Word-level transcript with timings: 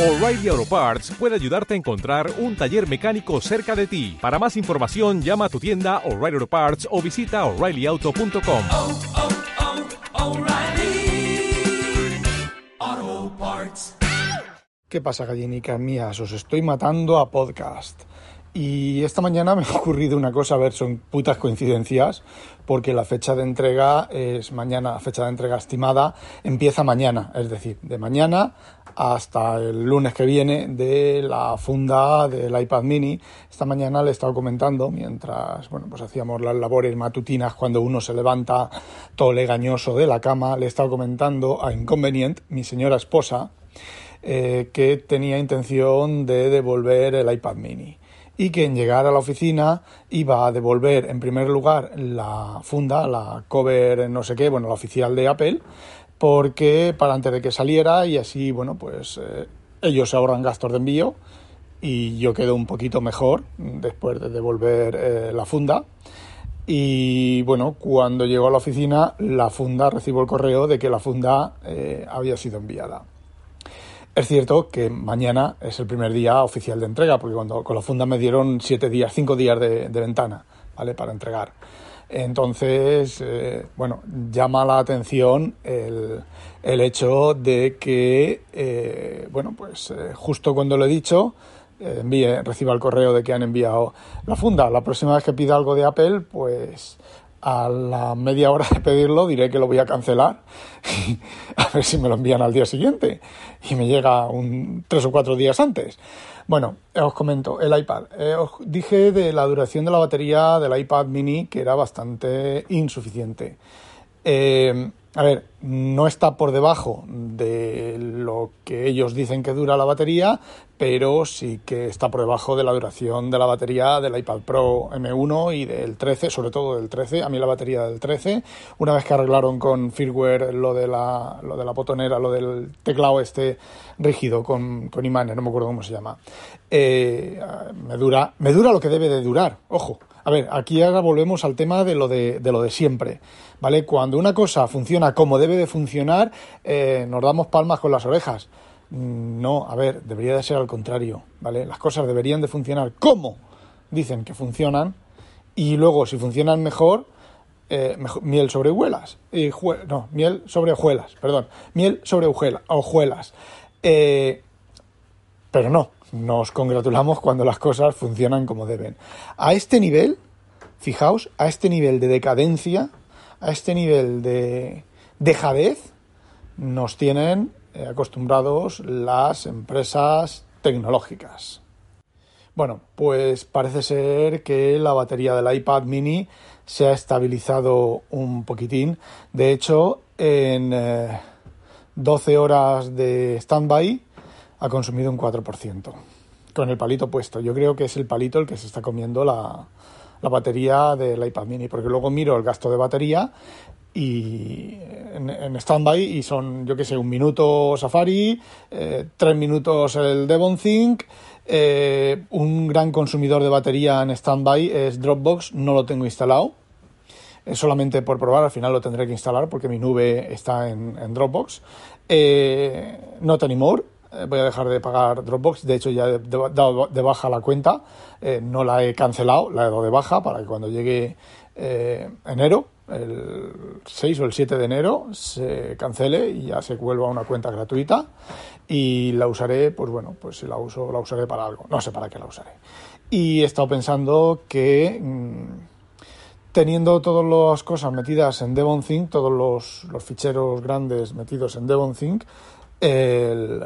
O'Reilly 0.00 0.48
Auto 0.48 0.64
Parts 0.64 1.10
puede 1.18 1.34
ayudarte 1.34 1.74
a 1.74 1.76
encontrar 1.76 2.30
un 2.38 2.56
taller 2.56 2.88
mecánico 2.88 3.38
cerca 3.42 3.76
de 3.76 3.86
ti. 3.86 4.16
Para 4.18 4.38
más 4.38 4.56
información, 4.56 5.20
llama 5.20 5.44
a 5.44 5.48
tu 5.50 5.60
tienda 5.60 5.98
O'Reilly 6.06 6.36
Auto 6.36 6.46
Parts 6.46 6.88
o 6.90 7.02
visita 7.02 7.44
oreillyauto.com. 7.44 8.62
oh, 8.72 8.98
oh, 12.80 13.32
Parts. 13.38 13.96
¿Qué 14.88 15.02
pasa, 15.02 15.26
gallinicas 15.26 15.78
mías? 15.78 16.18
Os 16.18 16.32
estoy 16.32 16.62
matando 16.62 17.18
a 17.18 17.30
podcast. 17.30 18.00
Y 18.52 19.04
esta 19.04 19.20
mañana 19.20 19.54
me 19.54 19.62
ha 19.62 19.76
ocurrido 19.76 20.16
una 20.16 20.32
cosa, 20.32 20.56
a 20.56 20.58
ver, 20.58 20.72
son 20.72 20.96
putas 20.98 21.36
coincidencias, 21.36 22.24
porque 22.66 22.92
la 22.92 23.04
fecha 23.04 23.36
de 23.36 23.44
entrega 23.44 24.08
es 24.10 24.50
mañana, 24.50 24.92
la 24.92 24.98
fecha 24.98 25.22
de 25.22 25.28
entrega 25.28 25.56
estimada 25.56 26.14
empieza 26.42 26.82
mañana, 26.82 27.30
es 27.36 27.48
decir, 27.48 27.78
de 27.82 27.98
mañana 27.98 28.54
hasta 28.96 29.56
el 29.56 29.84
lunes 29.84 30.14
que 30.14 30.26
viene 30.26 30.68
de 30.68 31.22
la 31.22 31.56
funda 31.56 32.28
del 32.28 32.60
iPad 32.60 32.82
mini. 32.82 33.20
Esta 33.50 33.64
mañana 33.64 34.02
le 34.02 34.08
he 34.08 34.12
estado 34.12 34.34
comentando 34.34 34.90
mientras, 34.90 35.68
bueno, 35.70 35.86
pues 35.88 36.02
hacíamos 36.02 36.40
las 36.40 36.56
labores 36.56 36.96
matutinas 36.96 37.54
cuando 37.54 37.80
uno 37.80 38.00
se 38.00 38.14
levanta 38.14 38.70
todo 39.16 39.32
legañoso 39.32 39.96
de 39.96 40.06
la 40.06 40.20
cama, 40.20 40.56
le 40.56 40.66
he 40.66 40.68
estado 40.68 40.90
comentando 40.90 41.64
a 41.64 41.72
Inconvenient, 41.72 42.40
mi 42.48 42.64
señora 42.64 42.96
esposa, 42.96 43.50
eh, 44.22 44.70
que 44.72 44.96
tenía 44.96 45.38
intención 45.38 46.26
de 46.26 46.50
devolver 46.50 47.14
el 47.14 47.32
iPad 47.32 47.56
mini 47.56 48.00
y 48.40 48.48
que 48.48 48.64
en 48.64 48.74
llegar 48.74 49.04
a 49.04 49.10
la 49.10 49.18
oficina 49.18 49.82
iba 50.08 50.46
a 50.46 50.50
devolver 50.52 51.10
en 51.10 51.20
primer 51.20 51.46
lugar 51.46 51.92
la 51.96 52.60
funda, 52.62 53.06
la 53.06 53.44
cover 53.48 54.08
no 54.08 54.22
sé 54.22 54.34
qué, 54.34 54.48
bueno, 54.48 54.68
la 54.68 54.72
oficial 54.72 55.14
de 55.14 55.28
Apple, 55.28 55.60
porque 56.20 56.94
para 56.98 57.14
antes 57.14 57.32
de 57.32 57.40
que 57.40 57.50
saliera 57.50 58.04
y 58.04 58.18
así, 58.18 58.50
bueno, 58.50 58.74
pues 58.74 59.18
eh, 59.22 59.46
ellos 59.80 60.10
se 60.10 60.18
ahorran 60.18 60.42
gastos 60.42 60.70
de 60.70 60.76
envío 60.76 61.14
y 61.80 62.18
yo 62.18 62.34
quedo 62.34 62.54
un 62.54 62.66
poquito 62.66 63.00
mejor 63.00 63.42
después 63.56 64.20
de 64.20 64.28
devolver 64.28 64.96
eh, 64.96 65.32
la 65.32 65.46
funda. 65.46 65.84
Y 66.66 67.40
bueno, 67.44 67.74
cuando 67.78 68.26
llego 68.26 68.48
a 68.48 68.50
la 68.50 68.58
oficina, 68.58 69.14
la 69.18 69.48
funda, 69.48 69.88
recibo 69.88 70.20
el 70.20 70.26
correo 70.26 70.66
de 70.66 70.78
que 70.78 70.90
la 70.90 70.98
funda 70.98 71.54
eh, 71.64 72.04
había 72.06 72.36
sido 72.36 72.58
enviada. 72.58 73.02
Es 74.14 74.28
cierto 74.28 74.68
que 74.68 74.90
mañana 74.90 75.56
es 75.62 75.80
el 75.80 75.86
primer 75.86 76.12
día 76.12 76.42
oficial 76.42 76.80
de 76.80 76.86
entrega, 76.86 77.18
porque 77.18 77.34
cuando 77.34 77.64
con 77.64 77.74
la 77.74 77.80
funda 77.80 78.04
me 78.04 78.18
dieron 78.18 78.60
siete 78.60 78.90
días, 78.90 79.14
cinco 79.14 79.36
días 79.36 79.58
de, 79.58 79.88
de 79.88 80.00
ventana, 80.00 80.44
¿vale? 80.76 80.92
Para 80.92 81.12
entregar. 81.12 81.52
Entonces, 82.10 83.20
eh, 83.24 83.66
bueno, 83.76 84.02
llama 84.32 84.64
la 84.64 84.80
atención 84.80 85.54
el, 85.62 86.20
el 86.62 86.80
hecho 86.80 87.34
de 87.34 87.76
que, 87.78 88.42
eh, 88.52 89.28
bueno, 89.30 89.54
pues 89.56 89.92
eh, 89.92 90.12
justo 90.14 90.52
cuando 90.52 90.76
lo 90.76 90.86
he 90.86 90.88
dicho, 90.88 91.34
envíe, 91.78 92.42
reciba 92.42 92.72
el 92.72 92.80
correo 92.80 93.12
de 93.12 93.22
que 93.22 93.32
han 93.32 93.42
enviado 93.42 93.94
la 94.26 94.34
funda. 94.34 94.68
La 94.70 94.82
próxima 94.82 95.14
vez 95.14 95.22
que 95.22 95.32
pida 95.32 95.54
algo 95.54 95.76
de 95.76 95.84
Apple, 95.84 96.20
pues 96.20 96.98
a 97.42 97.68
la 97.68 98.14
media 98.14 98.50
hora 98.50 98.66
de 98.72 98.80
pedirlo 98.80 99.26
diré 99.26 99.50
que 99.50 99.58
lo 99.58 99.66
voy 99.66 99.78
a 99.78 99.86
cancelar 99.86 100.40
a 101.56 101.68
ver 101.72 101.84
si 101.84 101.98
me 101.98 102.08
lo 102.08 102.14
envían 102.14 102.42
al 102.42 102.52
día 102.52 102.66
siguiente 102.66 103.20
y 103.68 103.74
me 103.74 103.86
llega 103.86 104.26
un 104.26 104.84
tres 104.88 105.04
o 105.04 105.10
cuatro 105.10 105.36
días 105.36 105.60
antes. 105.60 105.98
Bueno, 106.46 106.76
os 106.94 107.14
comento, 107.14 107.60
el 107.60 107.76
iPad. 107.78 108.04
Eh, 108.18 108.34
os 108.34 108.50
dije 108.60 109.12
de 109.12 109.32
la 109.32 109.44
duración 109.44 109.84
de 109.84 109.90
la 109.90 109.98
batería 109.98 110.58
del 110.58 110.76
iPad 110.78 111.06
mini 111.06 111.46
que 111.46 111.60
era 111.60 111.74
bastante 111.74 112.64
insuficiente. 112.68 113.56
Eh, 114.24 114.90
a 115.14 115.24
ver, 115.24 115.44
no 115.60 116.06
está 116.06 116.36
por 116.36 116.52
debajo 116.52 117.04
de 117.08 117.96
lo 117.98 118.50
que 118.64 118.86
ellos 118.86 119.12
dicen 119.12 119.42
que 119.42 119.52
dura 119.52 119.76
la 119.76 119.84
batería, 119.84 120.38
pero 120.78 121.24
sí 121.24 121.60
que 121.64 121.86
está 121.86 122.10
por 122.10 122.20
debajo 122.20 122.54
de 122.54 122.62
la 122.62 122.72
duración 122.72 123.28
de 123.28 123.38
la 123.38 123.46
batería 123.46 124.00
del 124.00 124.16
iPad 124.16 124.38
Pro 124.42 124.88
M1 124.90 125.56
y 125.56 125.64
del 125.64 125.96
13, 125.96 126.30
sobre 126.30 126.52
todo 126.52 126.76
del 126.76 126.88
13. 126.88 127.24
A 127.24 127.28
mí 127.28 127.40
la 127.40 127.46
batería 127.46 127.82
del 127.82 127.98
13, 127.98 128.44
una 128.78 128.94
vez 128.94 129.04
que 129.04 129.12
arreglaron 129.12 129.58
con 129.58 129.90
firmware 129.90 130.54
lo 130.54 130.74
de 130.74 130.86
la, 130.86 131.40
lo 131.42 131.56
de 131.56 131.64
la 131.64 131.72
botonera, 131.72 132.20
lo 132.20 132.30
del 132.30 132.70
teclado 132.84 133.20
este 133.20 133.58
rígido 133.98 134.44
con, 134.44 134.90
con 134.90 135.04
imanes, 135.04 135.34
no 135.34 135.42
me 135.42 135.48
acuerdo 135.48 135.66
cómo 135.66 135.82
se 135.82 135.92
llama, 135.92 136.18
eh, 136.70 137.40
me, 137.86 137.96
dura, 137.96 138.32
me 138.38 138.52
dura 138.52 138.72
lo 138.72 138.78
que 138.78 138.88
debe 138.88 139.08
de 139.08 139.22
durar, 139.22 139.58
ojo. 139.68 139.98
A 140.24 140.30
ver, 140.30 140.48
aquí 140.50 140.82
ahora 140.82 141.00
volvemos 141.00 141.44
al 141.44 141.56
tema 141.56 141.84
de 141.84 141.94
lo 141.94 142.08
de, 142.08 142.40
lo 142.42 142.62
de 142.62 142.70
siempre, 142.70 143.20
¿vale? 143.60 143.84
Cuando 143.84 144.18
una 144.18 144.34
cosa 144.34 144.68
funciona 144.68 145.14
como 145.14 145.38
debe 145.38 145.56
de 145.56 145.66
funcionar, 145.66 146.30
eh, 146.64 147.06
nos 147.08 147.22
damos 147.22 147.46
palmas 147.48 147.80
con 147.80 147.90
las 147.92 148.04
orejas. 148.06 148.48
No, 148.90 149.66
a 149.68 149.74
ver, 149.76 150.02
debería 150.02 150.36
de 150.36 150.42
ser 150.42 150.56
al 150.56 150.66
contrario, 150.66 151.22
¿vale? 151.40 151.64
Las 151.64 151.78
cosas 151.78 152.06
deberían 152.06 152.40
de 152.40 152.48
funcionar 152.48 152.92
como 152.98 153.36
dicen 153.90 154.24
que 154.24 154.34
funcionan 154.34 154.94
y 155.54 155.76
luego 155.76 156.06
si 156.06 156.16
funcionan 156.18 156.62
mejor, 156.62 157.06
eh, 157.68 157.96
miel 158.22 158.50
sobre 158.50 158.70
hojuelas. 158.70 159.18
Y 159.30 159.50
jue- 159.50 159.84
no, 159.86 160.08
miel 160.10 160.42
sobre 160.46 160.72
hojuelas, 160.72 161.14
perdón. 161.20 161.46
Miel 161.74 162.00
sobre 162.02 162.26
hojuelas. 162.26 163.32
Eh, 163.82 164.42
pero 165.50 165.70
no, 165.70 165.90
nos 166.12 166.52
congratulamos 166.52 167.20
cuando 167.20 167.44
las 167.44 167.58
cosas 167.58 167.94
funcionan 167.94 168.46
como 168.46 168.66
deben. 168.66 168.96
A 169.36 169.52
este 169.52 169.80
nivel, 169.80 170.18
fijaos, 170.78 171.30
a 171.38 171.48
este 171.48 171.68
nivel 171.68 172.00
de 172.00 172.08
decadencia, 172.08 172.90
a 173.40 173.50
este 173.50 173.74
nivel 173.74 174.22
de 174.22 174.84
dejadez, 175.18 175.92
nos 176.56 176.96
tienen 176.96 177.52
eh, 177.74 177.86
acostumbrados 177.88 178.80
las 178.80 179.46
empresas 179.46 180.44
tecnológicas. 180.62 181.62
Bueno, 182.54 182.80
pues 182.96 183.44
parece 183.44 183.82
ser 183.82 184.42
que 184.42 184.78
la 184.78 184.92
batería 184.92 185.34
del 185.34 185.54
iPad 185.54 185.84
mini 185.84 186.28
se 186.66 186.86
ha 186.86 186.92
estabilizado 186.92 188.02
un 188.10 188.44
poquitín. 188.44 188.98
De 189.32 189.52
hecho, 189.52 190.00
en 190.18 190.72
eh, 190.72 191.20
12 191.94 192.38
horas 192.38 192.96
de 192.96 193.38
standby 193.40 194.02
ha 194.60 194.68
consumido 194.68 195.10
un 195.10 195.18
4%. 195.18 195.92
Con 196.54 196.68
el 196.68 196.76
palito 196.76 197.10
puesto. 197.10 197.40
Yo 197.40 197.54
creo 197.54 197.76
que 197.76 197.84
es 197.84 197.96
el 197.96 198.06
palito 198.06 198.38
el 198.38 198.46
que 198.46 198.56
se 198.56 198.66
está 198.66 198.82
comiendo 198.82 199.24
la, 199.24 199.66
la 200.22 200.28
batería 200.28 200.96
del 200.96 201.24
iPad 201.26 201.46
mini, 201.46 201.68
porque 201.68 201.88
luego 201.88 202.10
miro 202.10 202.36
el 202.36 202.42
gasto 202.42 202.70
de 202.70 202.76
batería 202.76 203.32
y 203.92 204.76
en, 205.14 205.30
en 205.30 205.60
standby 205.60 206.00
y 206.00 206.22
son, 206.22 206.66
yo 206.66 206.76
que 206.76 206.84
sé, 206.84 206.96
un 206.96 207.08
minuto 207.08 207.76
Safari, 207.76 208.40
eh, 208.70 209.06
tres 209.16 209.36
minutos 209.36 209.96
el 209.96 210.26
Devon 210.26 210.56
Think, 210.56 211.04
eh, 211.46 212.24
un 212.30 212.68
gran 212.68 212.92
consumidor 212.92 213.42
de 213.42 213.48
batería 213.48 214.02
en 214.02 214.16
standby 214.16 214.70
es 214.70 215.00
Dropbox, 215.00 215.54
no 215.54 215.74
lo 215.74 215.86
tengo 215.86 216.04
instalado, 216.04 216.52
es 217.44 217.58
solamente 217.58 218.02
por 218.02 218.18
probar, 218.18 218.44
al 218.44 218.50
final 218.50 218.72
lo 218.72 218.80
tendré 218.80 219.06
que 219.06 219.12
instalar 219.12 219.48
porque 219.48 219.68
mi 219.68 219.78
nube 219.78 220.32
está 220.32 220.68
en, 220.68 220.96
en 220.98 221.14
Dropbox. 221.14 221.62
Eh, 222.08 222.98
not 223.20 223.42
anymore, 223.42 223.82
eh, 223.82 223.89
voy 224.28 224.38
a 224.38 224.44
dejar 224.44 224.68
de 224.68 224.80
pagar 224.80 225.24
Dropbox, 225.24 225.66
de 225.66 225.74
hecho 225.74 225.90
ya 225.90 226.08
he 226.08 226.18
dado 226.18 226.88
de 226.88 227.02
baja 227.02 227.28
la 227.28 227.40
cuenta, 227.40 227.82
eh, 228.20 228.40
no 228.42 228.64
la 228.64 228.84
he 228.84 228.94
cancelado, 228.94 229.50
la 229.50 229.62
he 229.62 229.64
dado 229.66 229.82
de 229.82 229.90
baja 229.90 230.22
para 230.22 230.40
que 230.40 230.46
cuando 230.46 230.68
llegue 230.68 231.16
eh, 231.54 232.10
enero, 232.26 232.66
el 232.88 233.80
6 233.84 234.20
o 234.20 234.24
el 234.24 234.32
7 234.32 234.58
de 234.58 234.64
enero, 234.64 235.06
se 235.12 235.76
cancele 235.76 236.30
y 236.30 236.46
ya 236.46 236.60
se 236.60 236.74
vuelva 236.74 237.06
una 237.06 237.24
cuenta 237.24 237.50
gratuita. 237.50 238.06
Y 238.66 239.12
la 239.12 239.26
usaré, 239.26 239.70
pues 239.70 239.90
bueno, 239.90 240.16
pues 240.20 240.38
si 240.38 240.46
la 240.46 240.56
uso, 240.56 240.90
la 240.92 240.98
usaré 240.98 241.26
para 241.26 241.44
algo, 241.44 241.66
no 241.68 241.80
sé 241.80 241.92
para 241.92 242.08
qué 242.08 242.18
la 242.18 242.26
usaré. 242.26 242.50
Y 243.10 243.42
he 243.42 243.44
estado 243.44 243.68
pensando 243.68 244.42
que... 244.48 244.98
mm, 245.00 245.70
teniendo 246.52 247.00
todas 247.00 247.24
las 247.24 247.62
cosas 247.62 247.92
metidas 247.92 248.42
en 248.42 248.54
DevonThink, 248.54 249.08
todos 249.08 249.30
los, 249.30 249.84
los 249.92 250.02
ficheros 250.02 250.60
grandes 250.60 251.14
metidos 251.14 251.54
en 251.54 251.68
DevonThink, 251.68 252.24
el, 252.80 253.62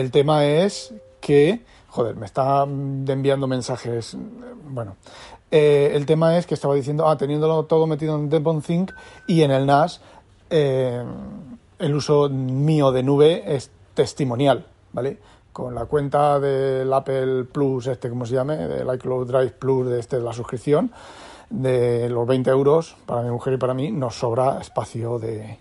el 0.00 0.10
tema 0.10 0.44
es 0.44 0.94
que, 1.20 1.64
joder, 1.88 2.16
me 2.16 2.26
está 2.26 2.64
enviando 2.64 3.46
mensajes, 3.46 4.16
bueno, 4.68 4.96
eh, 5.50 5.92
el 5.94 6.04
tema 6.06 6.36
es 6.36 6.46
que 6.46 6.54
estaba 6.54 6.74
diciendo, 6.74 7.08
ah, 7.08 7.16
teniéndolo 7.16 7.64
todo 7.64 7.86
metido 7.86 8.16
en 8.16 8.28
DevonThink 8.28 8.92
y 9.26 9.42
en 9.42 9.50
el 9.50 9.64
NAS, 9.64 10.00
eh, 10.50 11.02
el 11.78 11.94
uso 11.94 12.28
mío 12.28 12.92
de 12.92 13.02
nube 13.02 13.42
es 13.46 13.70
testimonial, 13.94 14.66
¿vale? 14.92 15.18
Con 15.52 15.74
la 15.74 15.86
cuenta 15.86 16.38
del 16.40 16.92
Apple 16.92 17.44
Plus, 17.44 17.86
este, 17.86 18.10
¿cómo 18.10 18.26
se 18.26 18.34
llame? 18.34 18.56
Del 18.56 18.94
iCloud 18.94 19.26
Drive 19.26 19.52
Plus, 19.52 19.88
de 19.88 20.00
este, 20.00 20.16
de 20.16 20.22
la 20.22 20.34
suscripción, 20.34 20.92
de 21.48 22.10
los 22.10 22.26
20 22.26 22.50
euros 22.50 22.96
para 23.06 23.22
mi 23.22 23.30
mujer 23.30 23.54
y 23.54 23.56
para 23.56 23.72
mí, 23.72 23.90
nos 23.90 24.16
sobra 24.16 24.60
espacio 24.60 25.18
de, 25.18 25.58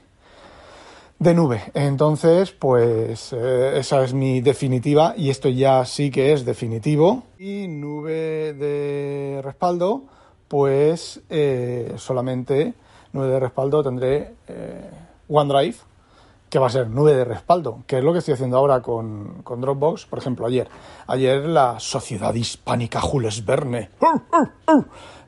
de 1.20 1.34
nube. 1.34 1.62
Entonces, 1.74 2.52
pues 2.52 3.34
eh, 3.34 3.78
esa 3.78 4.04
es 4.04 4.14
mi 4.14 4.42
definitiva 4.42 5.14
y 5.18 5.30
esto 5.30 5.50
ya 5.50 5.86
sí 5.86 6.12
que 6.12 6.34
es 6.34 6.46
definitivo. 6.46 7.24
Y 7.40 7.68
nube 7.68 8.54
de 8.54 9.42
respaldo, 9.44 10.04
pues 10.48 11.22
eh, 11.30 11.94
solamente 11.98 12.74
nube 13.14 13.28
de 13.28 13.40
respaldo 13.40 13.84
tendré 13.84 14.36
eh, 14.48 14.90
OneDrive, 15.30 15.78
que 16.50 16.60
va 16.60 16.68
a 16.68 16.70
ser 16.70 16.90
nube 16.90 17.14
de 17.14 17.26
respaldo, 17.26 17.84
que 17.88 17.98
es 17.98 18.04
lo 18.04 18.14
que 18.14 18.20
estoy 18.20 18.34
haciendo 18.34 18.58
ahora 18.58 18.82
con, 18.82 19.42
con 19.44 19.62
Dropbox. 19.62 20.06
Por 20.06 20.20
ejemplo, 20.20 20.46
ayer, 20.46 20.68
ayer 21.08 21.46
la 21.46 21.80
Sociedad 21.80 22.34
Hispánica 22.34 23.02
Jules 23.02 23.46
Verne 23.46 23.90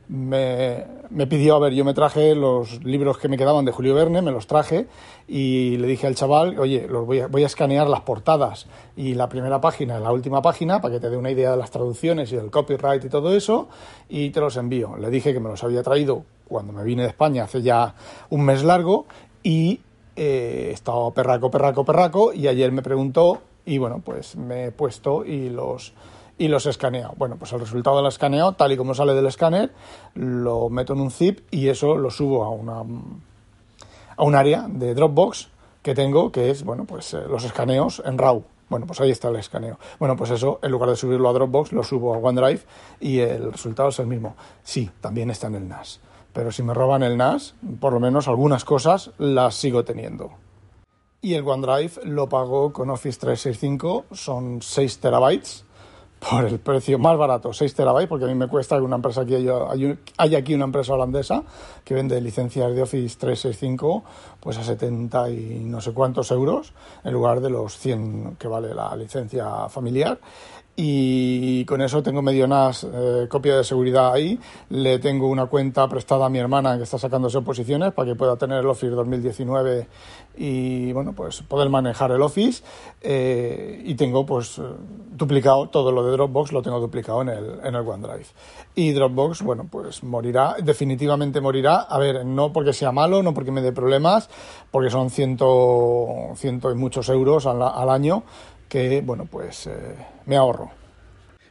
me, 0.09 0.86
me, 1.09 1.27
pidió, 1.27 1.56
a 1.56 1.59
ver, 1.59 1.74
yo 1.74 1.83
me 1.83 1.94
traje 1.94 2.33
los 2.33 2.83
libros 2.83 3.18
que 3.18 3.27
me 3.27 3.38
quedaban 3.38 3.65
de 3.65 3.71
Julio 3.71 3.94
Verne, 3.94 4.21
me 4.21 4.31
los 4.31 4.48
traje 4.48 4.88
y 5.27 5.77
le 5.77 5.88
dije 5.88 6.07
al 6.07 6.15
chaval, 6.15 6.57
oye, 6.59 6.88
los 6.88 7.06
voy 7.06 7.19
a, 7.19 7.45
escanear 7.45 7.88
las 7.88 8.01
portadas 8.01 8.68
y 8.95 9.15
la 9.15 9.27
primera 9.27 9.59
página 9.59 10.00
la 10.00 10.12
última 10.12 10.42
página 10.42 10.80
para 10.80 10.95
que 10.95 11.00
te 11.00 11.09
dé 11.09 11.18
una 11.18 11.31
idea 11.31 11.51
de 11.51 11.57
las 11.57 11.71
traducciones 11.71 12.31
y 12.31 12.38
del 12.38 12.50
copyright 12.50 13.04
y 13.04 13.09
todo 13.09 13.36
eso 13.36 13.68
y 14.07 14.30
te 14.30 14.39
los 14.39 14.56
envío. 14.56 14.95
Le 14.98 15.09
dije 15.09 15.33
que 15.33 15.39
me 15.39 15.50
los 15.50 15.63
había 15.63 15.83
traído 15.83 16.24
cuando 16.48 16.71
me 16.71 16.83
vine 16.83 17.04
de 17.04 17.09
España 17.09 17.44
hace 17.44 17.62
ya 17.62 17.95
un 18.30 18.45
mes 18.45 18.63
largo 18.63 19.06
y 19.44 19.81
eh, 20.15 20.68
he 20.69 20.71
estado 20.71 21.12
perraco, 21.12 21.51
perraco, 21.51 21.83
perraco 21.83 22.33
y 22.33 22.48
ayer 22.48 22.71
me 22.71 22.81
preguntó 22.81 23.42
y 23.65 23.77
bueno, 23.77 24.01
pues 24.04 24.38
me 24.38 24.65
he 24.68 24.71
puesto 24.71 25.25
y 25.25 25.50
los 25.50 25.94
y 26.38 26.48
los 26.48 26.66
escaneo. 26.66 27.13
Bueno, 27.18 27.38
pues 27.38 27.51
el 27.54 27.60
resultado 27.60 27.98
del 27.98 28.07
escaneo, 28.07 28.54
tal 28.54 28.72
y 28.72 28.78
como 28.78 28.94
sale 28.94 29.13
del 29.13 29.25
escáner, 29.25 29.72
lo 30.13 30.69
meto 30.69 30.94
en 30.94 31.01
un 31.01 31.12
zip 31.12 31.42
y 31.51 31.69
eso 31.69 31.98
lo 31.98 32.10
subo 32.12 32.44
a 32.44 32.50
una 32.50 32.84
a 34.18 34.24
un 34.24 34.36
área 34.36 34.66
de 34.68 34.94
Dropbox 34.94 35.50
que 35.81 35.95
tengo, 35.95 36.31
que 36.31 36.50
es, 36.50 36.63
bueno, 36.63 36.86
pues 36.86 37.13
eh, 37.13 37.22
los 37.30 37.44
escaneos 37.44 38.01
en 38.04 38.18
RAW. 38.18 38.44
Bueno, 38.69 38.86
pues 38.86 39.00
ahí 39.00 39.12
está 39.12 39.30
el 39.30 39.38
escaneo. 39.38 39.80
Bueno, 39.98 40.18
pues 40.18 40.31
eso, 40.31 40.60
en 40.62 40.72
lugar 40.72 40.89
de 40.89 40.98
subirlo 40.98 41.30
a 41.30 41.34
Dropbox, 41.34 41.72
lo 41.72 41.84
subo 41.84 42.13
a 42.13 42.18
OneDrive 42.18 42.62
y 43.00 43.19
el 43.19 43.54
resultado 43.54 43.90
es 43.90 44.00
el 44.00 44.07
mismo. 44.07 44.36
Sí, 44.63 44.90
también 45.00 45.30
está 45.30 45.48
en 45.48 45.56
el 45.56 45.69
NAS. 45.69 46.01
Pero 46.33 46.51
si 46.51 46.63
me 46.63 46.74
roban 46.74 47.04
el 47.04 47.16
NAS, 47.16 47.56
por 47.80 47.94
lo 47.94 48.01
menos 48.01 48.28
algunas 48.28 48.66
cosas 48.66 49.12
las 49.18 49.56
sigo 49.56 49.86
teniendo. 49.86 50.31
Y 51.22 51.36
el 51.36 51.48
OneDrive 51.48 52.04
lo 52.04 52.28
pago 52.28 52.74
con 52.74 52.90
Office 52.90 53.19
365, 53.19 54.06
son 54.12 54.62
6 54.62 55.00
terabytes 55.00 55.63
por 56.19 56.46
el 56.46 56.60
precio 56.60 56.98
más 56.98 57.18
barato, 57.18 57.54
6 57.54 57.74
terabytes, 57.74 58.10
porque 58.10 58.25
a 58.25 58.28
mí 58.28 58.36
me 58.36 58.48
cuesta 58.48 58.75
que 58.78 58.81
una 58.81 58.96
empresa 58.96 59.22
aquí, 59.22 59.36
hay, 59.36 60.36
aquí 60.36 60.54
una 60.56 60.66
empresa 60.66 60.94
holandesa 60.94 61.44
que 61.84 61.94
vende 61.94 62.19
licencias 62.19 62.74
de 62.74 62.81
Office 62.81 63.18
365 63.18 64.04
pues 64.40 64.58
a 64.58 64.64
70 64.64 65.30
y 65.30 65.60
no 65.66 65.81
sé 65.81 65.94
cuántos 65.94 66.31
euros 66.31 66.74
en 67.04 67.14
lugar 67.14 67.42
de 67.42 67.50
los 67.50 67.78
100 67.78 68.38
que 68.38 68.48
vale 68.48 68.74
la 68.74 68.96
licencia 68.96 69.69
familiar 69.69 70.19
y 70.80 71.66
con 71.66 71.82
eso 71.82 72.04
tengo 72.04 72.22
medio 72.22 72.48
NAS, 72.48 72.84
eh, 72.84 73.26
copia 73.28 73.58
de 73.58 73.64
seguridad 73.64 74.14
ahí. 74.14 74.40
Le 74.70 75.00
tengo 75.00 75.28
una 75.28 75.48
cuenta 75.48 75.88
prestada 75.88 76.28
a 76.28 76.30
mi 76.30 76.38
hermana 76.38 76.78
que 76.78 76.84
está 76.84 77.00
sacándose 77.00 77.40
oposiciones 77.40 77.94
para 77.94 78.12
que 78.12 78.16
pueda 78.16 78.38
tener 78.38 78.60
el 78.60 78.68
Office 78.68 78.92
2019 78.92 79.88
y 80.38 80.94
bueno, 80.94 81.14
pues 81.14 81.42
poder 81.42 81.70
manejar 81.70 82.12
el 82.12 82.22
Office. 82.22 82.64
Eh, 83.02 83.82
y 83.86 83.96
tengo 83.96 84.24
pues 84.24 84.62
duplicado 85.14 85.68
todo 85.70 85.92
lo 85.92 86.06
de 86.06 86.12
Dropbox, 86.12 86.52
lo 86.52 86.62
tengo 86.62 86.80
duplicado 86.80 87.24
en 87.24 87.30
el, 87.30 87.60
en 87.64 87.74
el 87.74 87.88
OneDrive. 87.88 88.28
Y 88.76 88.92
Dropbox, 88.92 89.42
bueno, 89.42 89.66
pues 89.72 90.04
morirá, 90.04 90.58
definitivamente 90.62 91.42
morirá. 91.42 91.82
A 91.90 91.98
ver, 91.98 92.24
no 92.24 92.54
porque 92.54 92.72
sea 92.72 92.92
malo, 92.92 93.24
no 93.24 93.34
porque 93.34 93.52
me 93.52 93.64
dé 93.64 93.72
problemas, 93.72 94.30
porque 94.70 94.92
son 94.92 95.10
ciento, 95.10 96.06
ciento 96.36 96.70
y 96.70 96.76
muchos 96.76 97.10
euros 97.10 97.48
al, 97.48 97.64
al 97.64 97.90
año 97.90 98.22
que, 98.68 99.02
bueno, 99.02 99.25
pues 99.30 99.68
eh, 99.68 99.96
me 100.25 100.36
ahorro. 100.36 100.72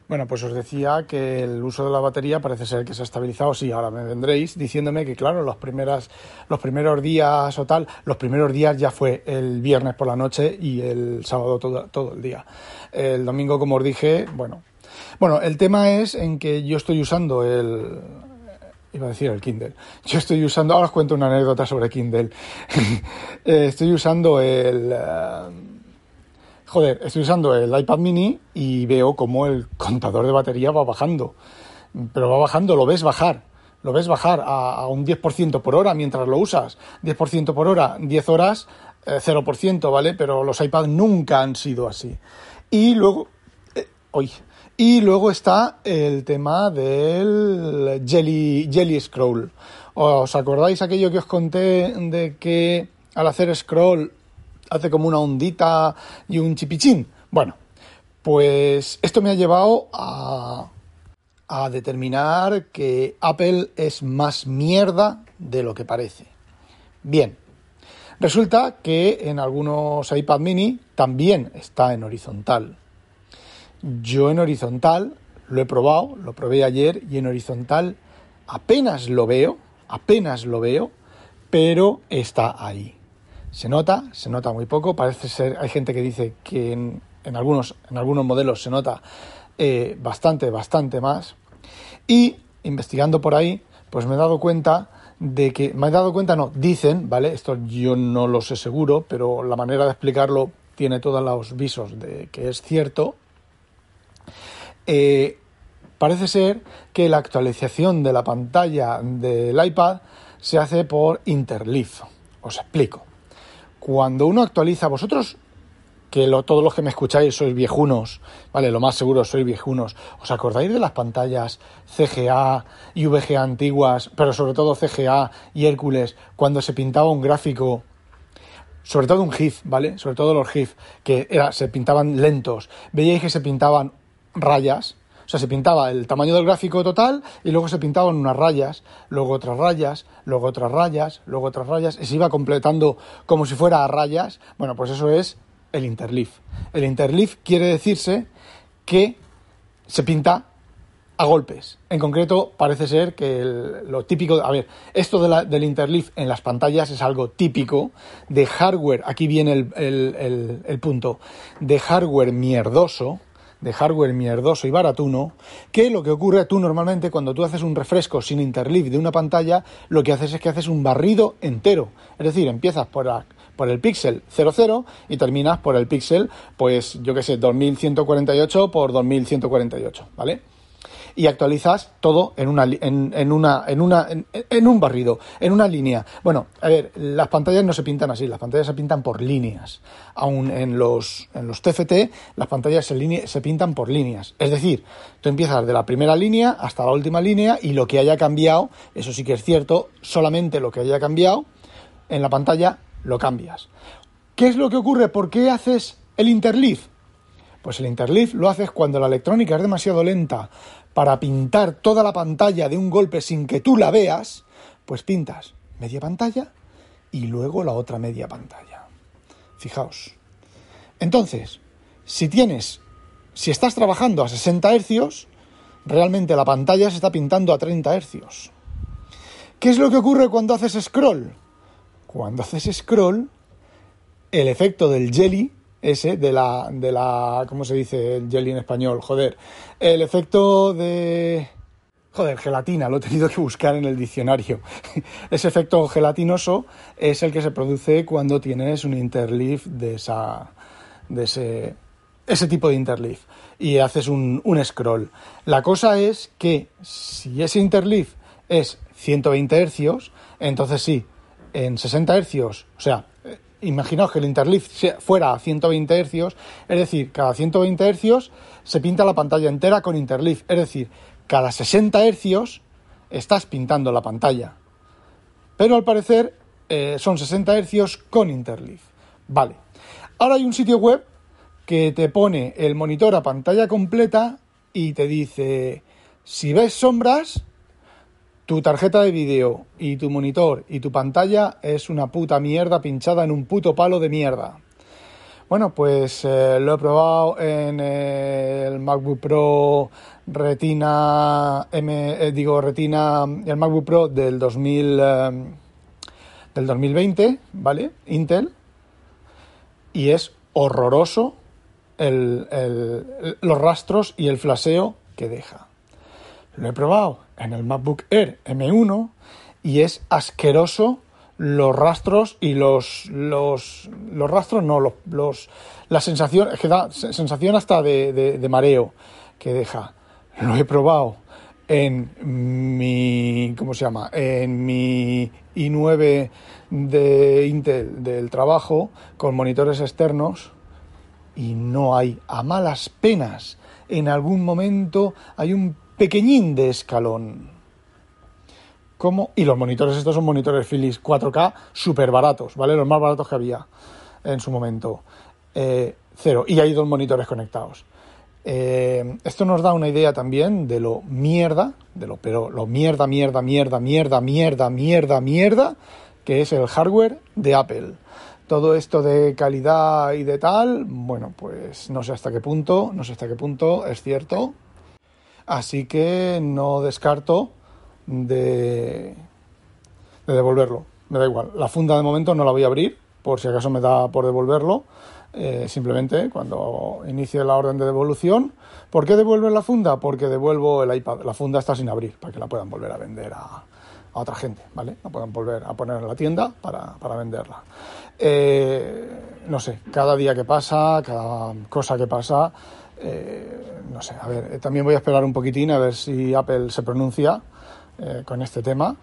Bueno, 0.07 0.25
pues 0.25 0.41
os 0.43 0.53
decía 0.53 1.05
que 1.05 1.43
el 1.43 1.61
uso 1.61 1.83
de 1.83 1.91
la 1.91 1.99
batería 1.99 2.39
parece 2.39 2.65
ser 2.65 2.85
que 2.85 2.93
se 2.93 3.01
ha 3.01 3.03
estabilizado. 3.03 3.53
Sí, 3.53 3.73
ahora 3.73 3.91
me 3.91 4.05
vendréis 4.05 4.57
diciéndome 4.57 5.05
que, 5.05 5.17
claro, 5.17 5.43
los, 5.43 5.57
primeras, 5.57 6.09
los 6.47 6.59
primeros 6.61 7.01
días 7.01 7.59
o 7.59 7.65
tal, 7.65 7.87
los 8.05 8.15
primeros 8.15 8.53
días 8.53 8.77
ya 8.77 8.89
fue 8.89 9.21
el 9.25 9.61
viernes 9.61 9.95
por 9.95 10.07
la 10.07 10.15
noche 10.15 10.57
y 10.61 10.79
el 10.81 11.25
sábado 11.25 11.59
todo, 11.59 11.87
todo 11.87 12.13
el 12.13 12.21
día. 12.21 12.45
El 12.93 13.25
domingo, 13.25 13.59
como 13.59 13.75
os 13.75 13.83
dije, 13.83 14.25
bueno. 14.33 14.63
Bueno, 15.19 15.41
el 15.41 15.57
tema 15.57 15.89
es 15.91 16.15
en 16.15 16.39
que 16.39 16.63
yo 16.63 16.77
estoy 16.77 17.01
usando 17.01 17.43
el, 17.43 17.99
iba 18.93 19.07
a 19.07 19.09
decir 19.09 19.29
el 19.29 19.41
Kindle. 19.41 19.73
Yo 20.05 20.19
estoy 20.19 20.43
usando, 20.43 20.73
ahora 20.73 20.85
os 20.85 20.91
cuento 20.91 21.15
una 21.15 21.27
anécdota 21.27 21.65
sobre 21.65 21.89
Kindle. 21.89 22.29
Eh, 23.45 23.67
estoy 23.67 23.93
usando 23.93 24.41
el, 24.41 24.91
eh, 24.91 25.76
joder, 26.67 26.99
estoy 27.03 27.23
usando 27.23 27.55
el 27.55 27.77
iPad 27.77 27.97
mini 27.97 28.39
y 28.53 28.85
veo 28.85 29.15
como 29.15 29.47
el 29.47 29.67
contador 29.77 30.25
de 30.25 30.31
batería 30.31 30.71
va 30.71 30.83
bajando. 30.83 31.33
Pero 32.13 32.29
va 32.29 32.37
bajando, 32.37 32.75
lo 32.75 32.85
ves 32.85 33.03
bajar. 33.03 33.43
Lo 33.83 33.93
ves 33.93 34.07
bajar 34.07 34.43
a, 34.45 34.85
un 34.87 35.05
10% 35.05 35.61
por 35.61 35.75
hora 35.75 35.93
mientras 35.93 36.27
lo 36.27 36.37
usas. 36.37 36.77
10% 37.03 37.53
por 37.53 37.67
hora, 37.67 37.97
10 37.99 38.29
horas, 38.29 38.67
0%, 39.05 39.87
eh, 39.87 39.91
¿vale? 39.91 40.13
Pero 40.13 40.43
los 40.43 40.59
iPads 40.59 40.89
nunca 40.89 41.41
han 41.41 41.55
sido 41.55 41.87
así. 41.87 42.17
Y 42.69 42.95
luego, 42.95 43.27
eh, 43.75 43.87
y 44.75 45.01
luego 45.01 45.31
está 45.31 45.77
el 45.83 46.25
tema 46.25 46.69
del 46.69 48.03
Jelly, 48.05 48.69
Jelly 48.71 48.99
Scroll. 48.99 49.51
¿Os 49.93 50.35
acordáis 50.35 50.81
aquello 50.81 51.09
que 51.09 51.19
os 51.19 51.25
conté 51.25 51.93
de 51.95 52.35
que 52.37 52.89
al 53.15 53.25
hacer 53.25 53.55
scroll 53.55 54.11
hace 54.69 54.89
como 54.89 55.07
una 55.07 55.19
ondita 55.19 55.95
y 56.27 56.39
un 56.39 56.55
chipichín. 56.55 57.07
Bueno, 57.31 57.55
pues 58.21 58.99
esto 59.01 59.21
me 59.21 59.29
ha 59.29 59.35
llevado 59.35 59.87
a, 59.93 60.69
a 61.47 61.69
determinar 61.69 62.65
que 62.67 63.15
Apple 63.21 63.71
es 63.75 64.03
más 64.03 64.47
mierda 64.47 65.23
de 65.39 65.63
lo 65.63 65.73
que 65.73 65.85
parece. 65.85 66.25
Bien, 67.03 67.37
resulta 68.19 68.77
que 68.81 69.19
en 69.21 69.39
algunos 69.39 70.11
iPad 70.11 70.39
mini 70.39 70.79
también 70.95 71.51
está 71.53 71.93
en 71.93 72.03
horizontal. 72.03 72.77
Yo 74.01 74.29
en 74.31 74.39
horizontal 74.39 75.15
lo 75.47 75.61
he 75.61 75.65
probado, 75.65 76.15
lo 76.17 76.33
probé 76.33 76.63
ayer 76.63 77.03
y 77.09 77.17
en 77.17 77.27
horizontal 77.27 77.95
apenas 78.47 79.09
lo 79.09 79.27
veo, 79.27 79.57
apenas 79.87 80.45
lo 80.45 80.59
veo, 80.59 80.91
pero 81.49 82.01
está 82.09 82.55
ahí. 82.57 82.96
Se 83.57 83.69
nota, 83.69 84.03
se 84.11 84.29
nota 84.29 84.53
muy 84.53 84.67
poco. 84.67 84.95
Parece 84.95 85.27
ser, 85.27 85.57
hay 85.59 85.67
gente 85.67 85.91
que 85.91 86.03
dice 86.03 86.35
que 86.43 86.73
en, 86.73 87.01
algunos, 87.35 87.73
en 87.89 87.97
algunos 87.97 88.23
modelos 88.23 88.61
se 88.61 88.69
nota 88.69 89.01
eh, 89.57 89.97
bastante, 89.99 90.51
bastante 90.51 91.01
más. 91.01 91.33
Y 92.05 92.35
investigando 92.61 93.19
por 93.19 93.33
ahí, 93.33 93.63
pues 93.89 94.05
me 94.05 94.13
he 94.13 94.17
dado 94.17 94.39
cuenta 94.39 94.91
de 95.19 95.53
que, 95.53 95.73
me 95.73 95.87
he 95.87 95.89
dado 95.89 96.13
cuenta, 96.13 96.35
no, 96.35 96.51
dicen, 96.53 97.09
¿vale? 97.09 97.33
Esto 97.33 97.57
yo 97.65 97.95
no 97.95 98.27
lo 98.27 98.41
sé 98.41 98.55
seguro, 98.55 99.05
pero 99.07 99.41
la 99.41 99.55
manera 99.55 99.85
de 99.85 99.89
explicarlo 99.89 100.51
tiene 100.75 100.99
todos 100.99 101.23
los 101.23 101.57
visos 101.57 101.97
de 101.97 102.29
que 102.31 102.49
es 102.49 102.61
cierto. 102.61 103.15
Eh, 104.85 105.39
parece 105.97 106.27
ser 106.27 106.61
que 106.93 107.09
la 107.09 107.17
actualización 107.17 108.03
de 108.03 108.13
la 108.13 108.23
pantalla 108.23 109.01
del 109.01 109.65
iPad 109.65 110.01
se 110.39 110.59
hace 110.59 110.83
por 110.83 111.21
Interleaf. 111.25 112.03
Os 112.41 112.59
explico 112.59 113.06
cuando 113.87 114.27
uno 114.27 114.41
actualiza, 114.41 114.89
vosotros, 114.89 115.37
que 116.11 116.27
todos 116.45 116.61
los 116.61 116.73
que 116.75 116.81
me 116.81 116.89
escucháis 116.89 117.37
sois 117.37 117.55
viejunos, 117.55 118.19
vale, 118.51 118.69
lo 118.69 118.81
más 118.81 118.95
seguro 118.95 119.23
sois 119.23 119.45
viejunos, 119.45 119.95
¿os 120.21 120.29
acordáis 120.29 120.73
de 120.73 120.77
las 120.77 120.91
pantallas 120.91 121.61
CGA 121.95 122.65
y 122.95 123.05
VGA 123.05 123.41
antiguas, 123.41 124.11
pero 124.13 124.33
sobre 124.33 124.53
todo 124.53 124.75
CGA 124.75 125.31
y 125.53 125.67
Hércules, 125.67 126.17
cuando 126.35 126.61
se 126.61 126.73
pintaba 126.73 127.09
un 127.09 127.21
gráfico 127.21 127.83
sobre 128.83 129.07
todo 129.07 129.23
un 129.23 129.31
GIF, 129.31 129.61
¿vale? 129.63 129.97
Sobre 129.97 130.17
todo 130.17 130.33
los 130.33 130.49
GIF, 130.49 130.75
que 131.05 131.25
era, 131.29 131.53
se 131.53 131.69
pintaban 131.69 132.21
lentos. 132.21 132.69
Veíais 132.91 133.21
que 133.21 133.29
se 133.29 133.39
pintaban 133.39 133.93
rayas, 134.35 134.97
o 135.27 135.29
sea, 135.29 135.41
se 135.41 135.47
pintaba 135.49 135.91
el 135.91 136.07
tamaño 136.07 136.33
del 136.33 136.45
gráfico 136.45 136.85
total 136.85 137.21
y 137.43 137.51
luego 137.51 137.67
se 137.67 137.79
pintaban 137.79 138.15
unas 138.15 138.37
rayas, 138.37 138.83
luego 139.09 139.33
otras 139.33 139.57
rayas, 139.57 140.05
luego 140.23 140.47
otras 140.47 140.71
rayas, 140.71 141.21
luego 141.25 141.47
otras 141.47 141.67
rayas, 141.67 141.99
y 142.01 142.05
se 142.05 142.15
iba 142.15 142.29
completando 142.29 142.97
como 143.25 143.45
si 143.45 143.53
fuera 143.53 143.83
a 143.83 143.87
rayas. 143.89 144.39
Bueno, 144.57 144.77
pues 144.77 144.89
eso 144.89 145.09
es 145.09 145.37
el 145.73 145.83
interleaf. 145.83 146.29
El 146.71 146.85
interleaf 146.85 147.35
quiere 147.43 147.65
decirse 147.65 148.25
que 148.85 149.17
se 149.85 150.03
pinta 150.03 150.45
a 151.17 151.25
golpes. 151.25 151.77
En 151.89 151.99
concreto, 151.99 152.53
parece 152.55 152.87
ser 152.87 153.13
que 153.13 153.43
lo 153.43 154.05
típico, 154.05 154.35
a 154.35 154.51
ver, 154.51 154.67
esto 154.93 155.43
del 155.43 155.63
interleaf 155.65 156.11
en 156.15 156.29
las 156.29 156.39
pantallas 156.39 156.89
es 156.89 157.01
algo 157.01 157.31
típico 157.31 157.91
de 158.29 158.45
hardware, 158.45 159.03
aquí 159.05 159.27
viene 159.27 159.51
el, 159.51 160.63
el 160.65 160.79
punto, 160.79 161.19
de 161.59 161.79
hardware 161.79 162.31
mierdoso, 162.31 163.19
de 163.61 163.73
hardware 163.73 164.13
mierdoso 164.13 164.67
y 164.67 164.71
baratuno, 164.71 165.33
que 165.71 165.89
lo 165.89 166.03
que 166.03 166.11
ocurre 166.11 166.45
tú 166.45 166.59
normalmente 166.59 167.11
cuando 167.11 167.33
tú 167.33 167.43
haces 167.43 167.63
un 167.63 167.75
refresco 167.75 168.21
sin 168.21 168.39
interleaf 168.39 168.87
de 168.87 168.97
una 168.97 169.11
pantalla, 169.11 169.63
lo 169.89 170.03
que 170.03 170.13
haces 170.13 170.33
es 170.33 170.41
que 170.41 170.49
haces 170.49 170.67
un 170.67 170.83
barrido 170.83 171.35
entero. 171.41 171.89
Es 172.19 172.25
decir, 172.25 172.47
empiezas 172.47 172.87
por, 172.87 173.07
por 173.55 173.69
el 173.69 173.79
píxel 173.79 174.21
00 174.29 174.85
y 175.09 175.17
terminas 175.17 175.59
por 175.59 175.75
el 175.75 175.87
píxel, 175.87 176.29
pues 176.55 176.99
yo 177.01 177.13
que 177.13 177.23
sé, 177.23 177.37
2148 177.37 178.71
por 178.71 178.91
2148, 178.91 180.07
¿vale? 180.15 180.56
Y 181.17 181.25
actualizas 181.25 181.91
todo 181.99 182.33
en 182.37 182.47
una 182.47 182.63
en, 182.63 183.11
en 183.15 183.31
una 183.31 183.65
en 183.67 183.81
una 183.81 184.07
en, 184.09 184.67
un 184.67 184.79
barrido, 184.79 185.19
en 185.39 185.51
una 185.51 185.67
línea. 185.67 186.05
Bueno, 186.23 186.45
a 186.61 186.69
ver, 186.69 186.91
las 186.95 187.27
pantallas 187.27 187.65
no 187.65 187.73
se 187.73 187.81
pintan 187.81 188.11
así, 188.11 188.27
las 188.27 188.37
pantallas 188.37 188.67
se 188.67 188.75
pintan 188.75 189.01
por 189.01 189.19
líneas. 189.19 189.81
Aún 190.13 190.51
en 190.51 190.77
los 190.77 191.27
en 191.33 191.47
los 191.47 191.63
TFT 191.63 192.11
las 192.35 192.47
pantallas 192.47 192.85
se, 192.85 193.27
se 193.27 193.41
pintan 193.41 193.73
por 193.73 193.89
líneas. 193.89 194.35
Es 194.37 194.51
decir, 194.51 194.83
tú 195.19 195.29
empiezas 195.29 195.65
de 195.65 195.73
la 195.73 195.87
primera 195.87 196.15
línea 196.15 196.51
hasta 196.51 196.85
la 196.85 196.91
última 196.91 197.19
línea 197.19 197.57
y 197.59 197.73
lo 197.73 197.87
que 197.87 197.97
haya 197.97 198.15
cambiado, 198.15 198.69
eso 198.93 199.11
sí 199.11 199.23
que 199.23 199.33
es 199.33 199.43
cierto, 199.43 199.89
solamente 200.01 200.59
lo 200.59 200.69
que 200.69 200.81
haya 200.81 200.99
cambiado 200.99 201.45
en 202.09 202.21
la 202.21 202.29
pantalla 202.29 202.77
lo 203.03 203.17
cambias. 203.17 203.69
¿Qué 204.35 204.47
es 204.47 204.55
lo 204.55 204.69
que 204.69 204.77
ocurre? 204.77 205.09
¿Por 205.09 205.31
qué 205.31 205.49
haces 205.49 205.97
el 206.15 206.29
interleaf? 206.29 206.85
Pues 207.63 207.79
el 207.79 207.87
interleaf 207.87 208.33
lo 208.33 208.49
haces 208.49 208.71
cuando 208.71 208.99
la 208.99 209.07
electrónica 209.07 209.55
es 209.55 209.61
demasiado 209.61 210.03
lenta 210.03 210.49
para 210.97 211.19
pintar 211.19 211.73
toda 211.73 212.01
la 212.01 212.11
pantalla 212.11 212.69
de 212.69 212.75
un 212.75 212.89
golpe 212.89 213.21
sin 213.21 213.45
que 213.45 213.59
tú 213.59 213.77
la 213.77 213.91
veas, 213.91 214.45
pues 214.83 215.03
pintas 215.03 215.53
media 215.79 215.99
pantalla 215.99 216.51
y 217.11 217.27
luego 217.27 217.63
la 217.63 217.73
otra 217.73 217.99
media 217.99 218.27
pantalla. 218.27 218.87
Fijaos. 219.59 220.15
Entonces, 220.99 221.59
si 222.03 222.27
tienes, 222.29 222.81
si 223.35 223.51
estás 223.51 223.75
trabajando 223.75 224.23
a 224.23 224.27
60 224.27 224.73
hercios, 224.73 225.27
realmente 225.85 226.35
la 226.35 226.45
pantalla 226.45 226.89
se 226.89 226.95
está 226.95 227.11
pintando 227.11 227.53
a 227.53 227.59
30 227.59 227.95
hercios. 227.95 228.49
¿Qué 229.59 229.69
es 229.69 229.77
lo 229.77 229.91
que 229.91 229.97
ocurre 229.97 230.29
cuando 230.29 230.55
haces 230.55 230.83
scroll? 230.83 231.31
Cuando 232.07 232.41
haces 232.41 232.75
scroll, 232.75 233.29
el 234.31 234.47
efecto 234.47 234.89
del 234.89 235.13
jelly, 235.13 235.51
ese, 235.81 236.17
de 236.17 236.31
la, 236.31 236.69
de 236.71 236.91
la, 236.91 237.45
¿cómo 237.47 237.63
se 237.63 237.75
dice 237.75 238.17
el 238.17 238.29
jelly 238.29 238.51
en 238.51 238.57
español? 238.57 239.01
Joder, 239.01 239.37
el 239.79 240.01
efecto 240.01 240.73
de... 240.73 241.49
Joder, 242.11 242.37
gelatina, 242.39 242.89
lo 242.89 242.97
he 242.97 242.99
tenido 242.99 243.29
que 243.29 243.39
buscar 243.39 243.75
en 243.75 243.85
el 243.85 243.95
diccionario. 243.95 244.59
Ese 245.29 245.47
efecto 245.47 245.87
gelatinoso 245.87 246.65
es 246.97 247.21
el 247.21 247.31
que 247.31 247.43
se 247.43 247.51
produce 247.51 248.05
cuando 248.05 248.41
tienes 248.41 248.85
un 248.85 248.95
interleaf 248.95 249.67
de 249.67 249.95
esa, 249.95 250.49
de 251.09 251.25
ese, 251.25 251.75
ese 252.25 252.47
tipo 252.47 252.69
de 252.69 252.75
interleaf 252.75 253.19
y 253.59 253.77
haces 253.77 254.07
un, 254.07 254.41
un 254.43 254.65
scroll. 254.65 255.11
La 255.45 255.61
cosa 255.61 255.99
es 255.99 256.31
que 256.39 256.69
si 256.81 257.43
ese 257.43 257.59
interleaf 257.59 258.15
es 258.49 258.79
120 258.95 259.67
Hz, 259.67 260.11
entonces 260.39 260.81
sí, 260.81 261.05
en 261.53 261.77
60 261.77 262.21
Hz, 262.21 262.35
o 262.77 262.79
sea, 262.79 263.05
imaginaos 263.61 264.11
que 264.11 264.19
el 264.19 264.25
interleaf 264.25 264.67
fuera 264.99 265.33
a 265.33 265.39
120 265.39 266.03
Hz, 266.03 266.35
es 266.67 266.77
decir, 266.77 267.11
cada 267.11 267.33
120 267.33 267.93
Hz 267.93 268.31
se 268.63 268.81
pinta 268.81 269.05
la 269.05 269.13
pantalla 269.13 269.49
entera 269.49 269.81
con 269.81 269.95
interleaf, 269.95 270.43
es 270.47 270.57
decir, 270.57 270.89
cada 271.27 271.51
60 271.51 271.99
Hz 272.11 272.61
estás 273.09 273.45
pintando 273.45 273.91
la 273.91 274.01
pantalla. 274.01 274.53
Pero 275.55 275.75
al 275.75 275.83
parecer 275.83 276.37
eh, 276.69 276.97
son 276.99 277.17
60 277.17 277.63
Hz 277.63 277.97
con 278.09 278.29
interleaf. 278.29 278.81
Vale. 279.27 279.55
Ahora 280.19 280.35
hay 280.35 280.45
un 280.45 280.53
sitio 280.53 280.77
web 280.77 281.03
que 281.65 281.91
te 281.91 282.09
pone 282.09 282.53
el 282.57 282.75
monitor 282.75 283.13
a 283.15 283.23
pantalla 283.23 283.67
completa 283.67 284.39
y 284.73 284.93
te 284.93 285.07
dice, 285.07 285.83
si 286.23 286.53
ves 286.53 286.73
sombras, 286.73 287.43
tu 288.47 288.61
tarjeta 288.61 289.01
de 289.01 289.11
vídeo 289.11 289.65
y 289.77 289.97
tu 289.97 290.09
monitor 290.09 290.63
y 290.69 290.79
tu 290.79 290.89
pantalla 290.89 291.57
es 291.61 291.89
una 291.89 292.07
puta 292.07 292.39
mierda 292.39 292.81
pinchada 292.81 293.25
en 293.25 293.31
un 293.31 293.45
puto 293.45 293.75
palo 293.75 293.99
de 293.99 294.07
mierda. 294.07 294.57
Bueno, 295.49 295.75
pues 295.75 296.23
eh, 296.23 296.57
lo 296.61 296.75
he 296.75 296.77
probado 296.77 297.39
en 297.39 297.81
el 297.81 298.79
MacBook 298.79 299.19
Pro 299.19 299.89
Retina 300.27 301.67
M, 301.73 302.25
eh, 302.25 302.31
digo 302.31 302.61
Retina, 302.61 303.23
el 303.23 303.57
MacBook 303.57 303.83
Pro 303.83 304.07
del 304.07 304.39
2000 304.39 304.99
eh, 305.01 305.31
del 306.55 306.65
2020, 306.65 307.39
¿vale? 307.51 307.91
Intel 308.05 308.53
y 309.91 310.11
es 310.11 310.31
horroroso 310.53 311.35
el, 311.97 312.47
el, 312.49 313.37
los 313.41 313.57
rastros 313.57 314.13
y 314.15 314.29
el 314.29 314.37
flaseo 314.37 314.95
que 315.17 315.27
deja. 315.27 315.67
Lo 316.55 316.69
he 316.69 316.73
probado 316.73 317.26
en 317.37 317.53
el 317.53 317.63
MacBook 317.63 318.03
Air 318.09 318.39
M1 318.45 319.09
y 319.63 319.81
es 319.81 320.03
asqueroso 320.09 320.99
los 321.37 321.75
rastros 321.75 322.37
y 322.39 322.55
los 322.55 323.05
los, 323.11 323.89
los 324.11 324.29
rastros 324.29 324.63
no 324.63 324.79
los, 324.79 324.93
los 325.09 325.49
la 325.89 326.01
sensación 326.01 326.49
es 326.51 326.59
que 326.59 326.67
da 326.67 326.91
sensación 326.91 327.55
hasta 327.55 327.81
de, 327.81 328.11
de, 328.11 328.37
de, 328.37 328.49
mareo 328.49 328.93
que 329.39 329.53
deja. 329.53 329.93
Lo 330.41 330.55
he 330.55 330.65
probado 330.65 331.17
en 331.67 332.09
mi 332.23 333.53
cómo 333.57 333.73
se 333.73 333.85
llama 333.85 334.09
en 334.13 334.65
mi 334.65 335.31
i9 335.55 336.29
de 336.69 337.47
Intel 337.47 338.03
del 338.03 338.29
trabajo 338.29 338.89
con 339.17 339.35
monitores 339.35 339.79
externos 339.81 340.51
y 341.35 341.53
no 341.53 341.95
hay 341.95 342.19
a 342.27 342.41
malas 342.43 342.89
penas 342.89 343.57
en 343.89 344.07
algún 344.07 344.43
momento 344.43 345.13
hay 345.35 345.53
un 345.53 345.75
pequeñín 345.97 346.55
de 346.55 346.69
escalón. 346.69 347.49
Como, 348.97 349.31
y 349.35 349.45
los 349.45 349.57
monitores, 349.57 349.95
estos 349.97 350.15
son 350.15 350.25
monitores 350.25 350.65
Philips 350.65 351.01
4K 351.01 351.53
súper 351.73 352.09
baratos, 352.09 352.55
¿vale? 352.55 352.75
Los 352.75 352.87
más 352.87 352.99
baratos 352.99 353.27
que 353.27 353.35
había 353.35 353.67
en 354.23 354.39
su 354.39 354.51
momento. 354.51 355.01
Eh, 355.53 355.95
cero. 356.15 356.45
Y 356.47 356.59
hay 356.59 356.73
dos 356.73 356.87
monitores 356.87 357.27
conectados. 357.27 357.85
Eh, 358.43 359.17
esto 359.23 359.45
nos 359.45 359.61
da 359.61 359.73
una 359.73 359.89
idea 359.89 360.13
también 360.13 360.67
de 360.67 360.79
lo 360.79 361.01
mierda, 361.01 361.73
de 361.95 362.07
lo, 362.07 362.17
pero 362.17 362.49
lo 362.49 362.65
mierda, 362.65 363.05
mierda, 363.05 363.41
mierda, 363.41 363.79
mierda, 363.79 364.21
mierda, 364.21 364.69
mierda, 364.69 365.21
mierda, 365.21 365.75
que 366.23 366.41
es 366.41 366.53
el 366.53 366.65
hardware 366.67 367.19
de 367.35 367.55
Apple. 367.55 367.93
Todo 368.47 368.75
esto 368.75 369.01
de 369.01 369.35
calidad 369.35 370.13
y 370.13 370.23
de 370.23 370.37
tal, 370.37 370.85
bueno, 370.85 371.33
pues 371.35 371.89
no 371.89 372.03
sé 372.03 372.13
hasta 372.13 372.31
qué 372.31 372.39
punto, 372.39 372.91
no 372.93 373.03
sé 373.03 373.11
hasta 373.11 373.27
qué 373.27 373.35
punto 373.35 373.85
es 373.85 374.01
cierto, 374.01 374.53
Así 375.47 375.85
que 375.85 376.39
no 376.41 376.81
descarto 376.81 377.49
de, 378.05 379.15
de 380.27 380.33
devolverlo. 380.33 380.85
Me 381.09 381.19
da 381.19 381.25
igual. 381.25 381.51
La 381.55 381.67
funda 381.67 381.95
de 381.95 382.03
momento 382.03 382.35
no 382.35 382.43
la 382.43 382.51
voy 382.51 382.63
a 382.63 382.67
abrir, 382.67 382.97
por 383.23 383.39
si 383.39 383.47
acaso 383.47 383.69
me 383.69 383.79
da 383.79 384.09
por 384.09 384.25
devolverlo. 384.25 384.83
Eh, 385.33 385.67
simplemente 385.67 386.29
cuando 386.29 387.01
inicie 387.07 387.43
la 387.43 387.55
orden 387.55 387.77
de 387.77 387.85
devolución. 387.85 388.53
¿Por 388.89 389.05
qué 389.05 389.15
devuelven 389.15 389.53
la 389.53 389.61
funda? 389.61 389.97
Porque 389.99 390.27
devuelvo 390.27 390.83
el 390.83 390.95
iPad. 390.95 391.21
La 391.23 391.33
funda 391.33 391.59
está 391.59 391.75
sin 391.75 391.89
abrir, 391.89 392.17
para 392.17 392.33
que 392.33 392.39
la 392.39 392.47
puedan 392.47 392.69
volver 392.69 392.91
a 392.91 392.97
vender 392.97 393.33
a, 393.33 393.63
a 394.13 394.19
otra 394.19 394.35
gente, 394.35 394.63
¿vale? 394.73 394.97
La 395.03 395.09
puedan 395.09 395.31
volver 395.31 395.63
a 395.63 395.73
poner 395.73 395.97
en 395.97 396.07
la 396.07 396.15
tienda 396.15 396.51
para, 396.61 396.93
para 396.93 397.15
venderla. 397.17 397.61
Eh, 398.17 399.43
no 399.47 399.59
sé, 399.59 399.79
cada 399.91 400.15
día 400.15 400.33
que 400.33 400.43
pasa, 400.43 401.01
cada 401.05 401.53
cosa 401.69 401.97
que 401.97 402.07
pasa, 402.07 402.51
eh, 402.99 403.57
no 403.91 404.01
sé, 404.01 404.15
a 404.19 404.27
ver, 404.27 404.53
eh, 404.53 404.59
también 404.59 404.85
voy 404.85 404.95
a 404.95 404.97
esperar 404.97 405.23
un 405.23 405.33
poquitín 405.33 405.71
a 405.71 405.79
ver 405.79 405.95
si 405.95 406.33
Apple 406.33 406.69
se 406.69 406.83
pronuncia 406.83 407.41
eh, 407.99 408.23
con 408.25 408.41
este 408.41 408.61
tema 408.61 408.95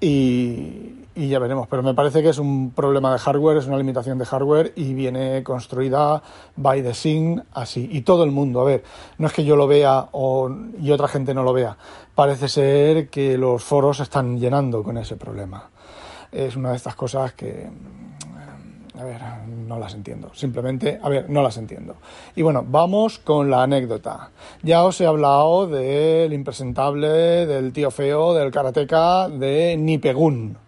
y, 0.00 1.06
y, 1.14 1.28
ya 1.28 1.38
veremos. 1.38 1.66
Pero 1.68 1.82
me 1.82 1.94
parece 1.94 2.22
que 2.22 2.28
es 2.28 2.38
un 2.38 2.70
problema 2.70 3.12
de 3.12 3.18
hardware, 3.18 3.56
es 3.56 3.66
una 3.66 3.76
limitación 3.76 4.18
de 4.18 4.24
hardware 4.24 4.72
y 4.76 4.94
viene 4.94 5.42
construida 5.42 6.22
by 6.56 6.82
design 6.82 7.42
así. 7.52 7.88
Y 7.90 8.02
todo 8.02 8.22
el 8.24 8.30
mundo, 8.30 8.60
a 8.60 8.64
ver, 8.64 8.84
no 9.18 9.26
es 9.26 9.32
que 9.32 9.44
yo 9.44 9.56
lo 9.56 9.66
vea 9.66 10.08
o, 10.12 10.50
y 10.80 10.90
otra 10.90 11.08
gente 11.08 11.34
no 11.34 11.42
lo 11.42 11.52
vea. 11.52 11.76
Parece 12.14 12.48
ser 12.48 13.08
que 13.08 13.36
los 13.36 13.64
foros 13.64 14.00
están 14.00 14.38
llenando 14.38 14.82
con 14.82 14.98
ese 14.98 15.16
problema. 15.16 15.70
Es 16.30 16.56
una 16.56 16.70
de 16.70 16.76
estas 16.76 16.94
cosas 16.94 17.32
que 17.32 17.68
a 18.98 19.04
ver, 19.04 19.20
no 19.46 19.78
las 19.78 19.94
entiendo. 19.94 20.30
Simplemente, 20.34 20.98
a 21.00 21.08
ver, 21.08 21.30
no 21.30 21.40
las 21.40 21.56
entiendo. 21.56 21.94
Y 22.34 22.42
bueno, 22.42 22.64
vamos 22.66 23.20
con 23.20 23.48
la 23.48 23.62
anécdota. 23.62 24.30
Ya 24.62 24.82
os 24.84 25.00
he 25.00 25.06
hablado 25.06 25.68
del 25.68 26.32
impresentable, 26.32 27.46
del 27.46 27.72
tío 27.72 27.92
feo, 27.92 28.34
del 28.34 28.50
karateca, 28.50 29.28
de 29.28 29.76
Nipegun. 29.76 30.58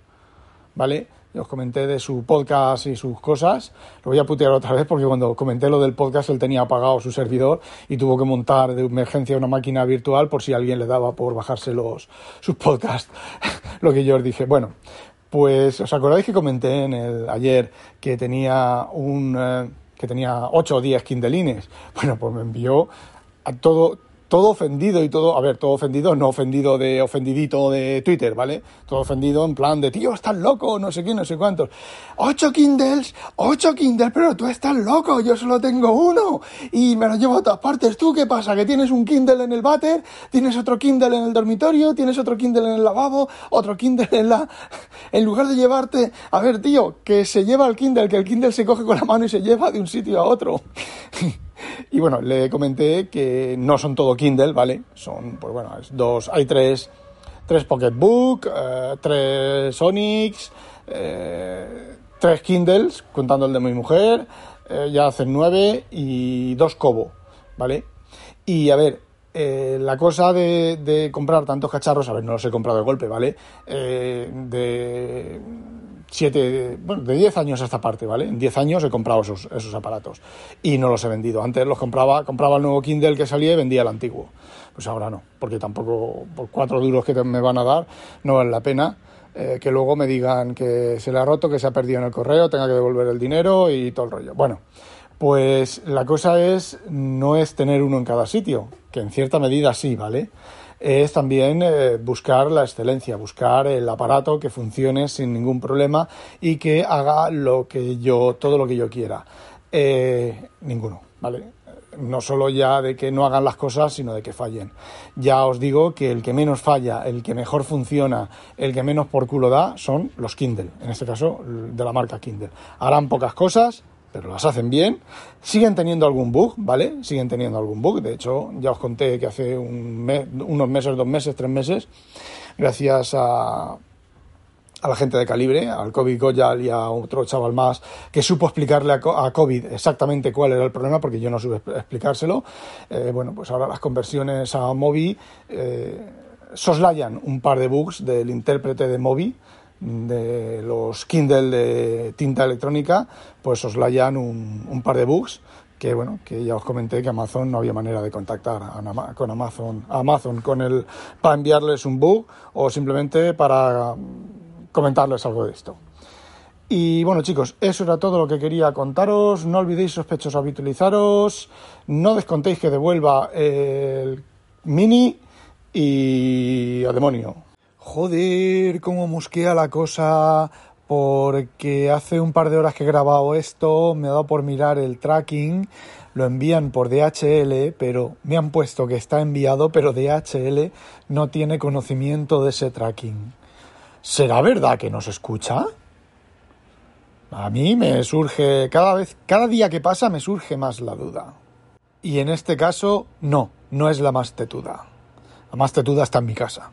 ¿Vale? 0.76 1.08
os 1.38 1.46
comenté 1.46 1.86
de 1.86 2.00
su 2.00 2.24
podcast 2.24 2.86
y 2.86 2.96
sus 2.96 3.20
cosas. 3.20 3.72
Lo 4.04 4.10
voy 4.10 4.18
a 4.18 4.24
putear 4.24 4.50
otra 4.50 4.72
vez 4.72 4.84
porque 4.86 5.04
cuando 5.04 5.34
comenté 5.34 5.68
lo 5.68 5.80
del 5.80 5.94
podcast 5.94 6.30
él 6.30 6.38
tenía 6.38 6.62
apagado 6.62 6.98
su 7.00 7.12
servidor 7.12 7.60
y 7.88 7.96
tuvo 7.96 8.18
que 8.18 8.24
montar 8.24 8.74
de 8.74 8.84
emergencia 8.84 9.36
una 9.36 9.46
máquina 9.46 9.84
virtual 9.84 10.28
por 10.28 10.42
si 10.42 10.52
alguien 10.52 10.80
le 10.80 10.86
daba 10.86 11.14
por 11.14 11.34
bajarse 11.34 11.72
los, 11.72 12.08
sus 12.40 12.56
podcasts. 12.56 13.10
lo 13.80 13.92
que 13.92 14.04
yo 14.04 14.16
os 14.16 14.24
dije. 14.24 14.44
Bueno, 14.44 14.70
pues, 15.30 15.80
¿os 15.80 15.92
acordáis 15.92 16.26
que 16.26 16.32
comenté 16.32 16.84
en 16.84 16.92
el 16.92 17.28
ayer 17.28 17.70
que 18.00 18.16
tenía 18.16 18.88
un 18.92 19.36
eh, 19.38 19.70
que 19.96 20.06
tenía 20.06 20.48
8 20.50 20.76
o 20.76 20.80
10 20.80 21.02
Kindleines? 21.02 21.68
Bueno, 21.94 22.16
pues 22.16 22.34
me 22.34 22.40
envió 22.40 22.88
a 23.44 23.52
todo 23.52 24.09
todo 24.30 24.50
ofendido 24.50 25.02
y 25.02 25.08
todo, 25.08 25.36
a 25.36 25.40
ver, 25.40 25.58
todo 25.58 25.72
ofendido, 25.72 26.14
no 26.14 26.28
ofendido 26.28 26.78
de 26.78 27.02
ofendidito 27.02 27.68
de 27.68 28.00
Twitter, 28.02 28.32
¿vale? 28.36 28.62
Todo 28.86 29.00
ofendido 29.00 29.44
en 29.44 29.56
plan 29.56 29.80
de, 29.80 29.90
tío, 29.90 30.14
estás 30.14 30.36
loco, 30.36 30.78
no 30.78 30.92
sé 30.92 31.02
qué, 31.02 31.12
no 31.12 31.24
sé 31.24 31.36
cuántos. 31.36 31.68
Ocho 32.14 32.52
Kindles, 32.52 33.12
ocho 33.34 33.74
Kindles, 33.74 34.12
pero 34.14 34.36
tú 34.36 34.46
estás 34.46 34.76
loco, 34.76 35.20
yo 35.20 35.36
solo 35.36 35.60
tengo 35.60 35.90
uno 35.90 36.40
y 36.70 36.94
me 36.94 37.08
lo 37.08 37.16
llevo 37.16 37.38
a 37.38 37.42
todas 37.42 37.58
partes. 37.58 37.96
¿Tú 37.96 38.12
qué 38.14 38.24
pasa? 38.24 38.54
¿Que 38.54 38.64
tienes 38.64 38.92
un 38.92 39.04
Kindle 39.04 39.42
en 39.42 39.52
el 39.52 39.62
váter? 39.62 40.04
¿Tienes 40.30 40.56
otro 40.56 40.78
Kindle 40.78 41.08
en 41.08 41.24
el 41.24 41.32
dormitorio? 41.32 41.92
¿Tienes 41.92 42.16
otro 42.16 42.36
Kindle 42.36 42.68
en 42.68 42.74
el 42.76 42.84
lavabo? 42.84 43.28
¿Otro 43.50 43.76
Kindle 43.76 44.08
en 44.12 44.28
la... 44.28 44.48
En 45.10 45.24
lugar 45.24 45.48
de 45.48 45.56
llevarte... 45.56 46.12
A 46.30 46.38
ver, 46.38 46.62
tío, 46.62 46.98
que 47.02 47.24
se 47.24 47.44
lleva 47.44 47.66
el 47.66 47.74
Kindle, 47.74 48.08
que 48.08 48.18
el 48.18 48.24
Kindle 48.24 48.52
se 48.52 48.64
coge 48.64 48.84
con 48.84 48.96
la 48.96 49.04
mano 49.04 49.24
y 49.24 49.28
se 49.28 49.42
lleva 49.42 49.72
de 49.72 49.80
un 49.80 49.88
sitio 49.88 50.20
a 50.20 50.22
otro. 50.22 50.60
Y 51.90 52.00
bueno, 52.00 52.20
le 52.20 52.48
comenté 52.50 53.08
que 53.08 53.56
no 53.58 53.78
son 53.78 53.94
todo 53.94 54.16
Kindle, 54.16 54.52
¿vale? 54.52 54.82
Son, 54.94 55.36
pues 55.40 55.52
bueno, 55.52 55.76
es 55.80 55.94
dos, 55.96 56.30
hay 56.32 56.46
tres, 56.46 56.90
tres 57.46 57.64
Pocketbook, 57.64 58.46
eh, 58.46 58.96
tres 59.00 59.80
Onyx, 59.82 60.52
eh, 60.86 61.96
tres 62.18 62.42
Kindles, 62.42 63.04
contando 63.12 63.46
el 63.46 63.52
de 63.52 63.60
mi 63.60 63.72
mujer, 63.72 64.26
eh, 64.68 64.88
ya 64.92 65.06
hacen 65.06 65.32
nueve 65.32 65.84
y 65.90 66.54
dos 66.54 66.76
Kobo, 66.76 67.12
¿vale? 67.56 67.84
Y 68.46 68.70
a 68.70 68.76
ver, 68.76 69.00
la 69.32 69.96
cosa 69.96 70.32
de, 70.32 70.78
de 70.82 71.10
comprar 71.12 71.44
tantos 71.44 71.70
cacharros, 71.70 72.08
a 72.08 72.12
ver, 72.12 72.24
no 72.24 72.32
los 72.32 72.44
he 72.44 72.50
comprado 72.50 72.78
de 72.78 72.84
golpe, 72.84 73.06
¿vale? 73.06 73.36
Eh, 73.66 74.28
de 74.32 75.40
siete, 76.10 76.76
bueno, 76.80 77.02
de 77.04 77.14
10 77.14 77.36
años 77.38 77.62
a 77.62 77.64
esta 77.64 77.80
parte, 77.80 78.04
¿vale? 78.04 78.26
En 78.26 78.38
10 78.38 78.58
años 78.58 78.84
he 78.84 78.90
comprado 78.90 79.22
esos, 79.22 79.48
esos 79.54 79.74
aparatos 79.74 80.20
y 80.62 80.76
no 80.76 80.88
los 80.88 81.02
he 81.04 81.08
vendido. 81.08 81.42
Antes 81.42 81.66
los 81.66 81.78
compraba, 81.78 82.24
compraba 82.24 82.56
el 82.56 82.62
nuevo 82.62 82.82
Kindle 82.82 83.16
que 83.16 83.26
salía 83.26 83.52
y 83.52 83.56
vendía 83.56 83.82
el 83.82 83.88
antiguo. 83.88 84.28
Pues 84.74 84.86
ahora 84.86 85.08
no, 85.10 85.22
porque 85.38 85.58
tampoco 85.58 86.26
por 86.34 86.48
cuatro 86.50 86.80
duros 86.80 87.04
que 87.04 87.14
me 87.24 87.40
van 87.40 87.58
a 87.58 87.64
dar 87.64 87.86
no 88.24 88.34
vale 88.34 88.50
la 88.50 88.60
pena. 88.60 88.96
eh, 89.34 89.58
que 89.60 89.70
luego 89.70 89.94
me 89.96 90.06
digan 90.06 90.54
que 90.54 90.98
se 90.98 91.12
le 91.12 91.18
ha 91.18 91.24
roto, 91.24 91.48
que 91.48 91.58
se 91.58 91.66
ha 91.66 91.70
perdido 91.70 92.00
en 92.00 92.06
el 92.06 92.10
correo, 92.10 92.50
tenga 92.50 92.66
que 92.66 92.72
devolver 92.72 93.06
el 93.06 93.18
dinero 93.18 93.70
y 93.70 93.92
todo 93.92 94.06
el 94.06 94.10
rollo. 94.10 94.34
Bueno, 94.34 94.60
pues 95.18 95.82
la 95.86 96.04
cosa 96.04 96.42
es, 96.44 96.78
no 96.88 97.36
es 97.36 97.54
tener 97.54 97.82
uno 97.82 97.98
en 97.98 98.04
cada 98.04 98.26
sitio, 98.26 98.68
que 98.90 99.00
en 99.00 99.10
cierta 99.10 99.38
medida 99.38 99.72
sí, 99.74 99.94
¿vale? 99.96 100.30
Es 100.80 101.12
también 101.12 101.60
eh, 101.62 101.98
buscar 101.98 102.50
la 102.50 102.62
excelencia, 102.62 103.16
buscar 103.16 103.66
el 103.66 103.86
aparato 103.86 104.40
que 104.40 104.48
funcione 104.48 105.08
sin 105.08 105.34
ningún 105.34 105.60
problema 105.60 106.08
y 106.40 106.56
que 106.56 106.86
haga 106.88 107.30
lo 107.30 107.68
que 107.68 107.98
yo, 107.98 108.36
todo 108.40 108.56
lo 108.56 108.66
que 108.66 108.76
yo 108.76 108.88
quiera. 108.88 109.22
Eh, 109.70 110.48
ninguno, 110.62 111.02
¿vale? 111.20 111.44
No 111.98 112.22
solo 112.22 112.48
ya 112.48 112.80
de 112.80 112.96
que 112.96 113.12
no 113.12 113.26
hagan 113.26 113.44
las 113.44 113.56
cosas, 113.56 113.92
sino 113.92 114.14
de 114.14 114.22
que 114.22 114.32
fallen. 114.32 114.72
Ya 115.16 115.44
os 115.44 115.60
digo 115.60 115.94
que 115.94 116.10
el 116.10 116.22
que 116.22 116.32
menos 116.32 116.62
falla, 116.62 117.02
el 117.02 117.22
que 117.22 117.34
mejor 117.34 117.64
funciona, 117.64 118.30
el 118.56 118.72
que 118.72 118.82
menos 118.82 119.06
por 119.08 119.26
culo 119.26 119.50
da, 119.50 119.76
son 119.76 120.12
los 120.16 120.34
Kindle, 120.34 120.70
en 120.80 120.88
este 120.88 121.04
caso 121.04 121.40
de 121.44 121.84
la 121.84 121.92
marca 121.92 122.20
Kindle. 122.20 122.48
Harán 122.78 123.10
pocas 123.10 123.34
cosas, 123.34 123.82
pero 124.12 124.28
las 124.28 124.44
hacen 124.44 124.70
bien. 124.70 125.00
Siguen 125.42 125.74
teniendo 125.74 126.06
algún 126.06 126.32
bug, 126.32 126.54
¿vale? 126.56 127.02
Siguen 127.02 127.28
teniendo 127.28 127.58
algún 127.58 127.80
bug. 127.80 128.02
De 128.02 128.14
hecho, 128.14 128.50
ya 128.60 128.72
os 128.72 128.78
conté 128.78 129.18
que 129.18 129.26
hace 129.26 129.56
un 129.56 130.04
mes, 130.04 130.26
unos 130.32 130.68
meses, 130.68 130.96
dos 130.96 131.06
meses, 131.06 131.34
tres 131.36 131.50
meses, 131.50 131.88
gracias 132.58 133.14
a, 133.14 133.72
a 134.82 134.88
la 134.88 134.96
gente 134.96 135.16
de 135.16 135.26
Calibre, 135.26 135.68
al 135.68 135.92
Covid 135.92 136.18
Goyal 136.20 136.60
y 136.62 136.70
a 136.70 136.90
otro 136.90 137.24
chaval 137.24 137.52
más, 137.52 137.82
que 138.10 138.22
supo 138.22 138.46
explicarle 138.46 138.92
a, 138.94 139.00
Co- 139.00 139.16
a 139.16 139.32
COVID 139.32 139.66
exactamente 139.66 140.32
cuál 140.32 140.52
era 140.52 140.64
el 140.64 140.72
problema, 140.72 141.00
porque 141.00 141.20
yo 141.20 141.30
no 141.30 141.38
supe 141.38 141.56
expl- 141.62 141.76
explicárselo. 141.76 142.44
Eh, 142.88 143.10
bueno, 143.12 143.32
pues 143.34 143.50
ahora 143.50 143.68
las 143.68 143.78
conversiones 143.80 144.54
a 144.54 144.72
Mobi 144.74 145.16
eh, 145.48 146.06
soslayan 146.54 147.20
un 147.22 147.40
par 147.40 147.58
de 147.58 147.68
bugs 147.68 148.04
del 148.04 148.28
intérprete 148.30 148.88
de 148.88 148.98
Mobi, 148.98 149.36
de 149.80 150.62
los 150.62 151.04
Kindle 151.06 151.50
de 151.50 152.12
tinta 152.12 152.44
electrónica, 152.44 153.08
pues 153.42 153.60
soslayan 153.60 154.16
un, 154.16 154.66
un 154.68 154.82
par 154.82 154.96
de 154.96 155.04
bugs 155.04 155.40
que 155.80 155.94
bueno, 155.94 156.20
que 156.26 156.44
ya 156.44 156.54
os 156.56 156.62
comenté 156.62 157.00
que 157.00 157.08
Amazon 157.08 157.50
no 157.50 157.56
había 157.56 157.72
manera 157.72 158.02
de 158.02 158.10
contactar 158.10 158.60
con 159.14 159.30
Amazon, 159.30 159.86
Amazon 159.88 160.42
con 160.42 160.60
el 160.60 160.84
para 161.22 161.36
enviarles 161.36 161.86
un 161.86 161.98
bug 161.98 162.26
o 162.52 162.68
simplemente 162.68 163.32
para 163.32 163.94
comentarles 164.72 165.24
algo 165.24 165.46
de 165.46 165.52
esto. 165.52 165.76
Y 166.68 167.02
bueno 167.02 167.22
chicos, 167.22 167.56
eso 167.62 167.84
era 167.84 167.96
todo 167.96 168.18
lo 168.18 168.28
que 168.28 168.38
quería 168.38 168.72
contaros. 168.72 169.46
No 169.46 169.58
olvidéis 169.58 169.92
sospechosos 169.92 170.36
habitualizaros. 170.36 171.48
No 171.86 172.14
descontéis 172.14 172.60
que 172.60 172.70
devuelva 172.70 173.30
el 173.32 174.22
mini 174.64 175.18
y 175.72 176.84
a 176.84 176.92
demonio. 176.92 177.49
Joder, 177.92 178.80
cómo 178.80 179.08
musquea 179.08 179.52
la 179.52 179.68
cosa. 179.68 180.48
Porque 180.86 181.90
hace 181.90 182.20
un 182.20 182.32
par 182.32 182.48
de 182.48 182.56
horas 182.56 182.72
que 182.72 182.84
he 182.84 182.86
grabado 182.86 183.34
esto, 183.34 183.96
me 183.96 184.06
ha 184.06 184.12
dado 184.12 184.28
por 184.28 184.44
mirar 184.44 184.78
el 184.78 185.00
tracking. 185.00 185.68
Lo 186.14 186.24
envían 186.24 186.70
por 186.70 186.88
DHL, 186.88 187.72
pero 187.76 188.14
me 188.22 188.36
han 188.36 188.50
puesto 188.50 188.86
que 188.86 188.94
está 188.94 189.20
enviado, 189.20 189.70
pero 189.70 189.92
DHL 189.92 190.70
no 191.08 191.30
tiene 191.30 191.58
conocimiento 191.58 192.44
de 192.44 192.50
ese 192.50 192.70
tracking. 192.70 193.32
¿Será 194.02 194.40
verdad 194.40 194.78
que 194.78 194.88
nos 194.88 195.08
escucha? 195.08 195.66
A 197.32 197.50
mí 197.50 197.74
me 197.74 198.04
surge, 198.04 198.68
cada 198.70 198.94
vez, 198.94 199.16
cada 199.26 199.48
día 199.48 199.68
que 199.68 199.80
pasa 199.80 200.08
me 200.10 200.20
surge 200.20 200.56
más 200.56 200.80
la 200.80 200.94
duda. 200.94 201.34
Y 202.02 202.20
en 202.20 202.28
este 202.28 202.56
caso, 202.56 203.08
no, 203.20 203.50
no 203.72 203.90
es 203.90 203.98
la 203.98 204.12
más 204.12 204.34
tetuda. 204.34 204.86
La 205.50 205.56
más 205.56 205.72
tetuda 205.72 206.04
está 206.04 206.20
en 206.20 206.26
mi 206.26 206.34
casa. 206.34 206.70